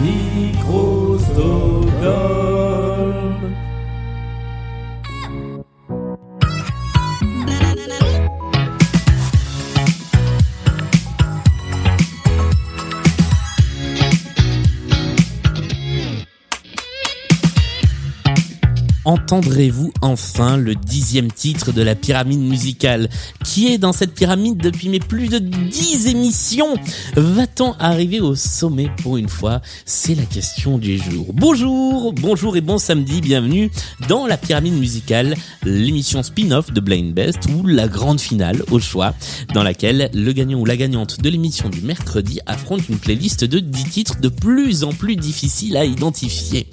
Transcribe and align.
Microsoft. 0.00 1.68
Entendrez-vous 19.08 19.90
enfin 20.02 20.58
le 20.58 20.74
dixième 20.74 21.32
titre 21.32 21.72
de 21.72 21.80
la 21.80 21.94
pyramide 21.94 22.40
musicale? 22.40 23.08
Qui 23.42 23.68
est 23.68 23.78
dans 23.78 23.94
cette 23.94 24.12
pyramide 24.12 24.58
depuis 24.58 24.90
mes 24.90 24.98
plus 24.98 25.28
de 25.28 25.38
dix 25.38 26.08
émissions? 26.08 26.74
Va-t-on 27.16 27.72
arriver 27.78 28.20
au 28.20 28.34
sommet 28.34 28.90
pour 29.02 29.16
une 29.16 29.30
fois? 29.30 29.62
C'est 29.86 30.14
la 30.14 30.24
question 30.24 30.76
du 30.76 30.98
jour. 30.98 31.28
Bonjour, 31.32 32.12
bonjour 32.12 32.58
et 32.58 32.60
bon 32.60 32.76
samedi, 32.76 33.22
bienvenue 33.22 33.70
dans 34.10 34.26
la 34.26 34.36
pyramide 34.36 34.78
musicale, 34.78 35.36
l'émission 35.64 36.22
spin-off 36.22 36.70
de 36.70 36.80
Blind 36.80 37.14
Best 37.14 37.46
ou 37.46 37.66
la 37.66 37.88
grande 37.88 38.20
finale 38.20 38.62
au 38.70 38.78
choix, 38.78 39.14
dans 39.54 39.62
laquelle 39.62 40.10
le 40.12 40.32
gagnant 40.32 40.58
ou 40.58 40.66
la 40.66 40.76
gagnante 40.76 41.22
de 41.22 41.30
l'émission 41.30 41.70
du 41.70 41.80
mercredi 41.80 42.40
affronte 42.44 42.86
une 42.90 42.98
playlist 42.98 43.42
de 43.44 43.58
10 43.58 43.84
titres 43.84 44.20
de 44.20 44.28
plus 44.28 44.84
en 44.84 44.92
plus 44.92 45.16
difficiles 45.16 45.78
à 45.78 45.86
identifier. 45.86 46.66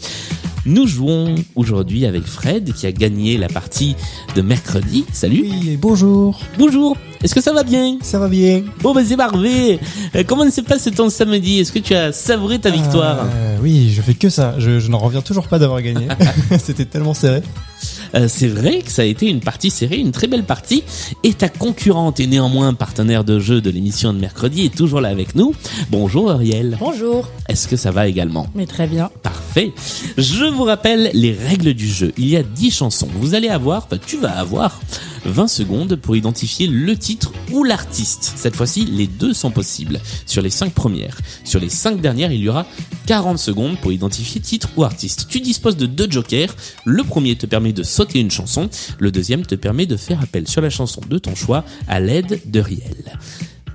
Nous 0.66 0.88
jouons 0.88 1.36
aujourd'hui 1.56 2.08
avec 2.08 2.24
Fred 2.26 2.74
qui 2.74 2.88
a 2.88 2.92
gagné 2.92 3.38
la 3.38 3.48
partie 3.48 3.96
de 4.36 4.42
mercredi. 4.42 5.06
Salut. 5.14 5.44
Oui, 5.44 5.70
et 5.74 5.78
bonjour. 5.78 6.40
Bonjour. 6.58 6.98
Est-ce 7.24 7.36
que 7.36 7.42
ça 7.42 7.54
va 7.54 7.64
bien? 7.64 7.98
Ça 8.02 8.18
va 8.18 8.28
bien. 8.28 8.64
Bon 8.82 8.94
bah 8.94 9.02
c'est 9.06 9.16
parfait. 9.16 9.80
Euh, 10.16 10.24
Comment 10.26 10.50
se 10.50 10.62
passe 10.62 10.90
ton 10.96 11.10
samedi? 11.10 11.60
Est-ce 11.60 11.72
que 11.72 11.80
tu 11.80 11.94
as 11.94 12.12
savouré 12.12 12.58
ta 12.60 12.72
victoire? 12.72 13.20
Euh, 13.32 13.58
Oui, 13.62 13.92
je 13.96 14.02
fais 14.02 14.16
que 14.16 14.30
ça. 14.30 14.56
Je, 14.58 14.80
je 14.80 14.90
n'en 14.90 14.98
reviens 14.98 15.22
toujours 15.22 15.48
pas 15.48 15.60
d'avoir 15.60 15.82
gagné. 15.84 16.08
C'était 16.60 16.86
tellement 16.86 17.14
serré. 17.14 17.42
Euh, 18.16 18.28
C'est 18.28 18.48
vrai 18.48 18.80
que 18.82 18.92
ça 18.92 19.04
a 19.04 19.06
été 19.06 19.28
une 19.30 19.42
partie 19.42 19.70
serrée, 19.70 19.98
une 19.98 20.12
très 20.12 20.26
belle 20.28 20.44
partie. 20.46 20.84
Et 21.24 21.34
ta 21.34 21.48
concurrente 21.50 22.20
et 22.20 22.26
néanmoins 22.26 22.74
partenaire 22.74 23.24
de 23.24 23.38
jeu 23.40 23.62
de 23.62 23.70
l'émission 23.70 24.14
de 24.14 24.20
mercredi 24.20 24.66
est 24.66 24.76
toujours 24.76 25.00
là 25.02 25.10
avec 25.10 25.36
nous. 25.36 25.54
Bonjour 25.92 26.32
Ariel. 26.32 26.76
Bonjour, 26.80 27.30
Est-ce 27.50 27.68
que 27.68 27.76
ça 27.78 27.92
va 27.92 28.08
également? 28.08 28.48
Mais 28.56 28.66
très 28.66 28.88
bien. 28.88 29.12
Parfait. 29.22 29.42
Je 30.18 30.46
vous 30.46 30.64
rappelle 30.64 31.12
les 31.14 31.32
règles 31.32 31.74
du 31.74 31.88
jeu. 31.88 32.12
Il 32.18 32.28
y 32.28 32.36
a 32.36 32.44
10 32.44 32.72
chansons. 32.72 33.08
Vous 33.16 33.36
allez 33.36 33.48
avoir, 33.48 33.86
enfin, 33.86 33.98
tu 34.06 34.18
vas 34.18 34.38
avoir 34.38 34.82
20 35.24 35.48
secondes 35.48 35.96
pour 35.96 36.16
identifier 36.16 36.68
le 36.68 36.96
titre 36.98 37.32
ou 37.52 37.64
l'artiste. 37.64 38.34
Cette 38.36 38.56
fois-ci, 38.56 38.86
les 38.86 39.08
deux 39.08 39.34
sont 39.34 39.52
possibles. 39.52 40.02
Sur 40.26 40.42
les 40.42 40.50
5 40.50 40.74
premières. 40.74 41.18
Sur 41.44 41.60
les 41.60 41.70
5 41.70 42.02
dernières, 42.02 42.32
il 42.32 42.42
y 42.42 42.50
aura 42.50 42.66
40 43.08 43.40
secondes 43.40 43.78
pour 43.80 43.94
identifier 43.94 44.42
titre 44.42 44.70
ou 44.76 44.84
artiste. 44.84 45.28
Tu 45.30 45.40
disposes 45.40 45.78
de 45.78 45.86
deux 45.86 46.12
jokers. 46.12 46.54
Le 46.84 47.04
premier 47.04 47.36
te 47.36 47.46
permet 47.46 47.72
de 47.74 47.84
sauter 47.84 48.20
une 48.20 48.32
chanson. 48.32 48.70
Le 49.00 49.12
deuxième 49.12 49.46
te 49.46 49.56
permet 49.56 49.86
de 49.86 49.96
faire 49.96 50.22
appel 50.22 50.48
sur 50.48 50.62
la 50.62 50.70
chanson 50.70 51.02
de 51.10 51.18
ton 51.18 51.34
choix 51.34 51.64
à 51.88 52.00
l'aide 52.00 52.42
de 52.46 52.60
Riel. 52.60 53.18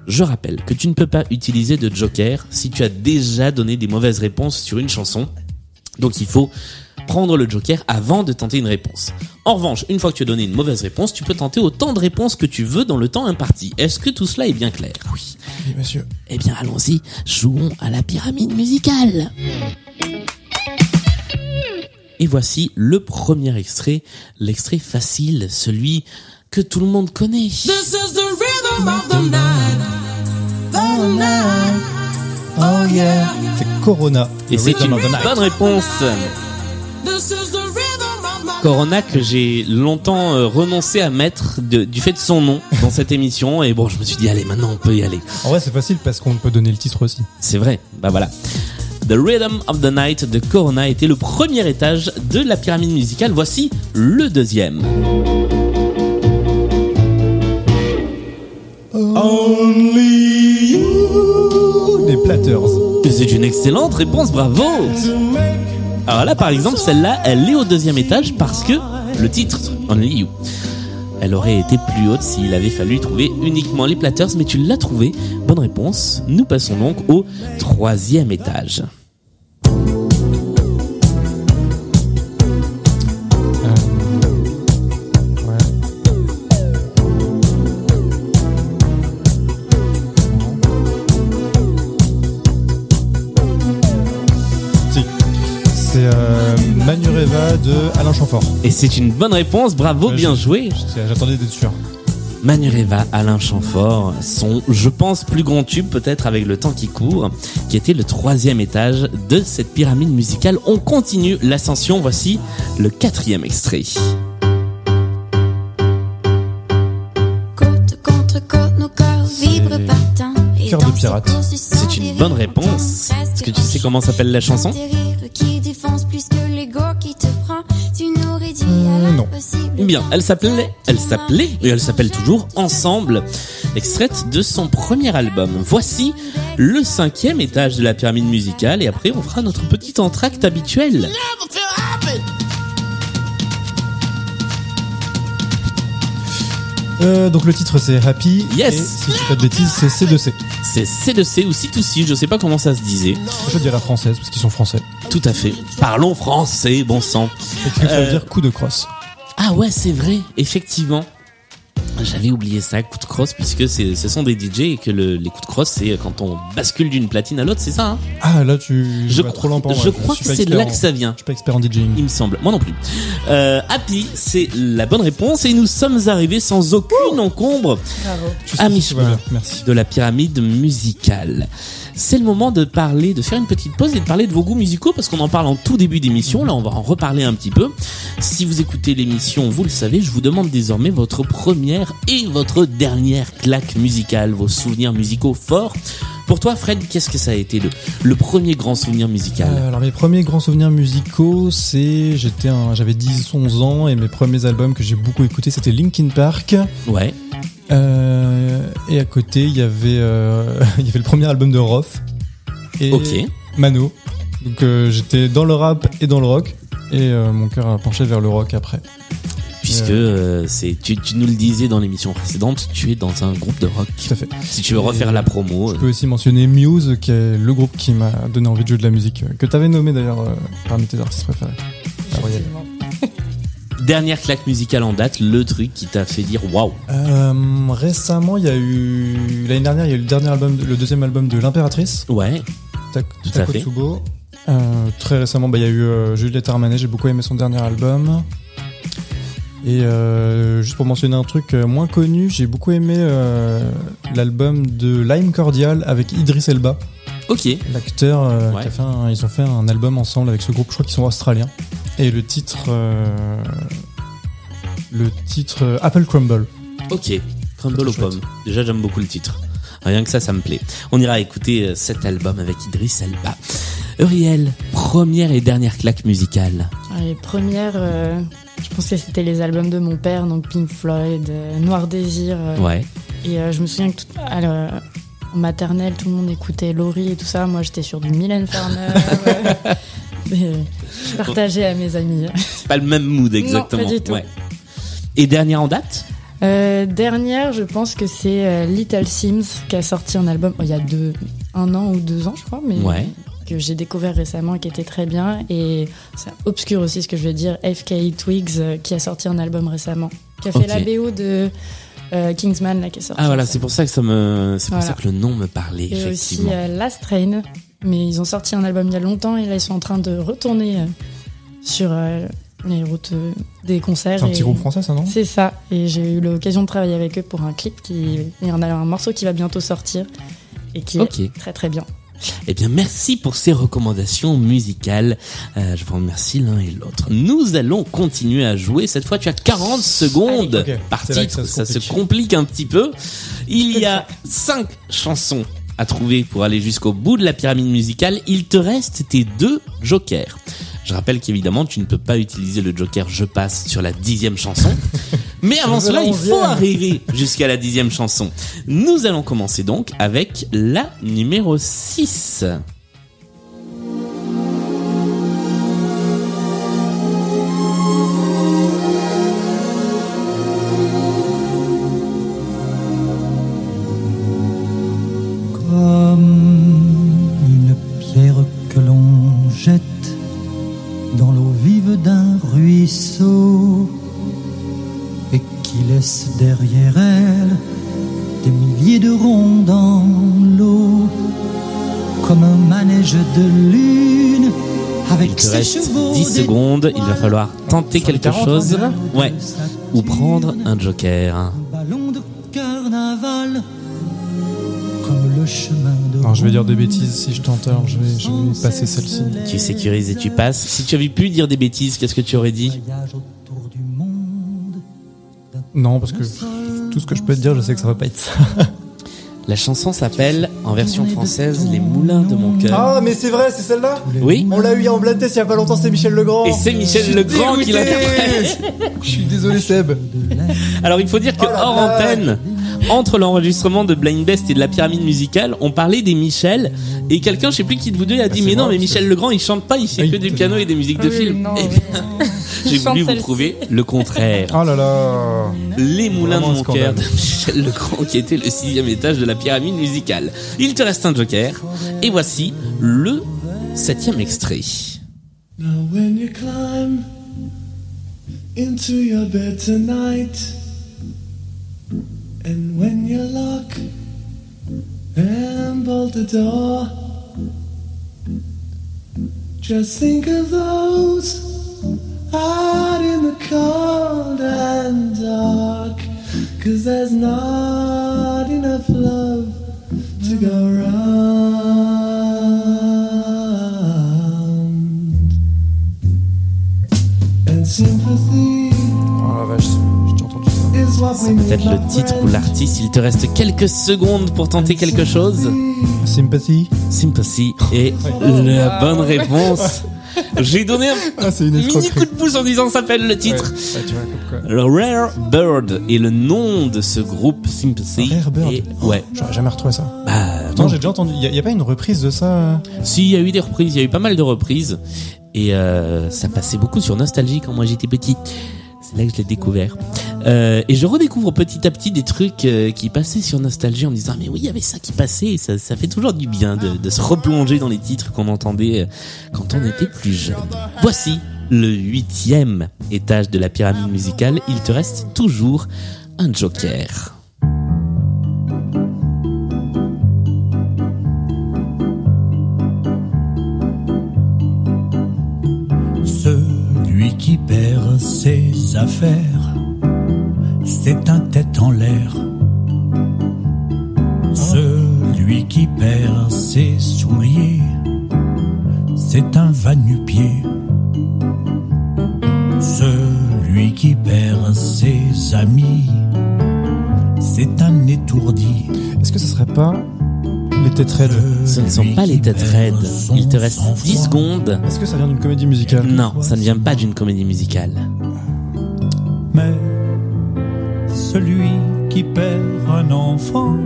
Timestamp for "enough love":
478.51-479.55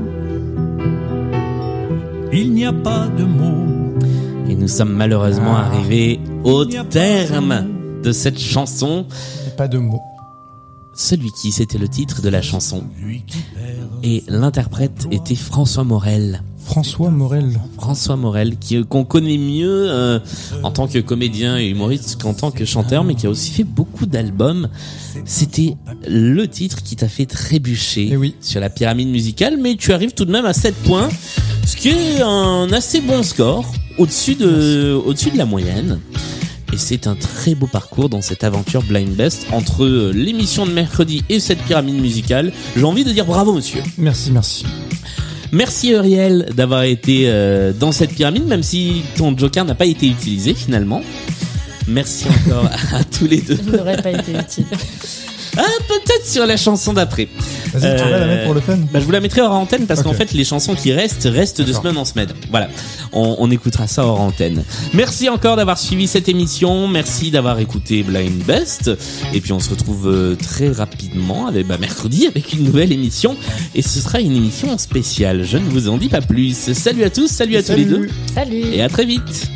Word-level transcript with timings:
il 2.33 2.55
n'y 2.55 2.65
a 2.65 2.73
pas 2.73 3.07
de 3.09 3.25
mots. 3.25 3.99
Et 4.49 4.55
nous 4.55 4.69
sommes 4.69 4.95
malheureusement 4.95 5.55
arrivés 5.57 6.21
au 6.43 6.65
terme 6.65 7.67
de 8.03 8.13
cette 8.13 8.39
chanson. 8.39 9.07
Et 9.47 9.57
Pas 9.57 9.69
de 9.69 9.77
mots. 9.77 10.01
Celui 10.95 11.31
qui, 11.33 11.53
c'était 11.53 11.77
le 11.77 11.89
titre 11.89 12.23
de 12.23 12.31
la 12.31 12.41
chanson. 12.41 12.85
Et 14.03 14.25
l'interprète 14.27 15.07
était 15.11 15.35
François 15.35 15.85
Morel. 15.85 16.43
François 16.65 17.11
Morel. 17.11 17.61
François 17.79 18.17
Morel, 18.17 18.57
qui 18.59 18.83
qu'on 18.85 19.05
connaît 19.05 19.39
mieux 19.39 19.87
euh, 19.91 20.19
en 20.63 20.71
tant 20.71 20.87
que 20.89 20.99
comédien 20.99 21.59
et 21.59 21.69
humoriste 21.69 22.21
qu'en 22.23 22.35
tant 22.35 22.51
que 22.51 22.65
chanteur, 22.65 23.05
mais 23.05 23.15
qui 23.15 23.27
a 23.27 23.31
aussi 23.31 23.51
fait 23.53 23.65
beaucoup 23.65 24.07
d'albums. 24.07 24.69
C'était 25.25 25.77
le 26.09 26.47
titre 26.49 26.83
qui 26.83 26.97
t'a 26.97 27.09
fait 27.09 27.27
trébucher 27.27 28.09
Eh 28.13 28.17
oui. 28.17 28.35
sur 28.41 28.61
la 28.61 28.71
pyramide 28.71 29.09
musicale, 29.09 29.57
mais 29.61 29.77
tu 29.77 29.93
arrives 29.93 30.13
tout 30.15 30.25
de 30.25 30.33
même 30.33 30.47
à 30.47 30.53
7 30.53 30.75
points, 30.85 31.09
ce 31.67 31.77
qui 31.77 31.89
est 31.91 32.21
un 32.23 32.73
assez 32.73 33.01
bon 33.01 33.23
score, 33.23 33.71
au-dessus 33.99 34.35
de, 34.35 34.95
au-dessus 35.07 35.31
de 35.31 35.39
la 35.39 35.47
moyenne. 35.47 36.01
Et 36.73 36.77
c'est 36.77 37.07
un 37.07 37.15
très 37.15 37.55
beau 37.55 37.69
parcours 37.69 38.09
dans 38.09 38.21
cette 38.21 38.43
aventure 38.43 38.83
Blind 38.83 39.15
Best 39.15 39.47
entre 39.53 39.85
euh, 39.85 40.11
l'émission 40.13 40.67
de 40.67 40.73
mercredi 40.73 41.23
et 41.29 41.39
cette 41.39 41.61
pyramide 41.61 42.01
musicale. 42.01 42.53
J'ai 42.77 42.83
envie 42.85 43.05
de 43.05 43.13
dire 43.13 43.27
bravo 43.27 43.53
monsieur. 43.55 43.81
Merci, 43.97 44.33
merci. 44.33 44.65
Merci 45.55 45.91
Uriel 45.91 46.49
d'avoir 46.53 46.83
été 46.83 47.27
euh, 47.29 47.73
dans 47.73 47.93
cette 47.93 48.13
pyramide, 48.13 48.45
même 48.45 48.65
si 48.65 49.05
ton 49.17 49.39
joker 49.39 49.65
n'a 49.65 49.77
pas 49.77 49.87
été 49.87 50.09
utilisé 50.09 50.53
finalement. 50.53 51.01
Merci 51.87 52.27
encore 52.29 52.69
à 52.93 53.05
tous 53.05 53.29
les 53.29 53.41
deux. 53.41 53.57
Il 53.65 53.71
n'aurait 53.71 54.03
pas 54.03 54.11
été 54.11 54.33
utile. 54.33 54.67
Ah, 55.57 55.63
peut-être 55.87 56.27
sur 56.27 56.45
la 56.45 56.57
chanson 56.57 56.93
d'après. 56.93 57.29
Vas-y, 57.75 57.97
tu 57.97 58.05
vas 58.05 58.19
la 58.19 58.27
mettre 58.27 58.45
pour 58.45 58.55
le 58.55 58.61
fun 58.61 58.77
Bah, 58.93 59.01
je 59.01 59.05
vous 59.05 59.11
la 59.11 59.21
mettrai 59.21 59.41
hors 59.41 59.53
antenne 59.53 59.87
parce 59.87 60.03
qu'en 60.03 60.13
fait, 60.13 60.33
les 60.33 60.45
chansons 60.45 60.75
qui 60.75 60.93
restent, 60.93 61.29
restent 61.31 61.63
de 61.63 61.73
semaine 61.73 61.97
en 61.97 62.05
semaine. 62.05 62.29
Voilà. 62.51 62.69
On, 63.13 63.37
on 63.39 63.51
écoutera 63.51 63.87
ça 63.87 64.05
hors 64.05 64.21
antenne. 64.21 64.65
Merci 64.93 65.29
encore 65.29 65.57
d'avoir 65.57 65.79
suivi 65.79 66.07
cette 66.07 66.29
émission. 66.29 66.89
Merci 66.89 67.31
d'avoir 67.31 67.59
écouté 67.59 68.03
Blind 68.03 68.43
Best. 68.45 68.91
Et 69.33 69.41
puis, 69.41 69.53
on 69.53 69.61
se 69.61 69.71
retrouve 69.71 70.09
euh, 70.09 70.37
très 70.37 70.69
rapidement, 70.71 71.47
avec, 71.47 71.67
bah, 71.67 71.79
mercredi, 71.79 72.27
avec 72.27 72.53
une 72.53 72.65
nouvelle 72.65 72.93
émission. 72.93 73.37
Et 73.75 73.83
ce 73.83 74.01
sera 74.01 74.21
une 74.21 74.37
émission 74.37 74.77
spéciale. 74.79 75.45
Je 75.45 75.59
ne 75.59 75.69
vous 75.69 75.89
en 75.89 75.97
dis 75.99 76.09
pas 76.09 76.21
plus. 76.21 76.73
Salut 76.73 77.05
à 77.05 77.11
tous, 77.11 77.29
salut 77.29 77.57
à 77.57 77.63
tous 77.63 77.75
les 77.75 77.85
deux. 77.85 78.09
Salut 78.35 78.63
Et 78.73 78.83
à 78.83 78.89
très 78.89 79.05
vite. 79.05 79.51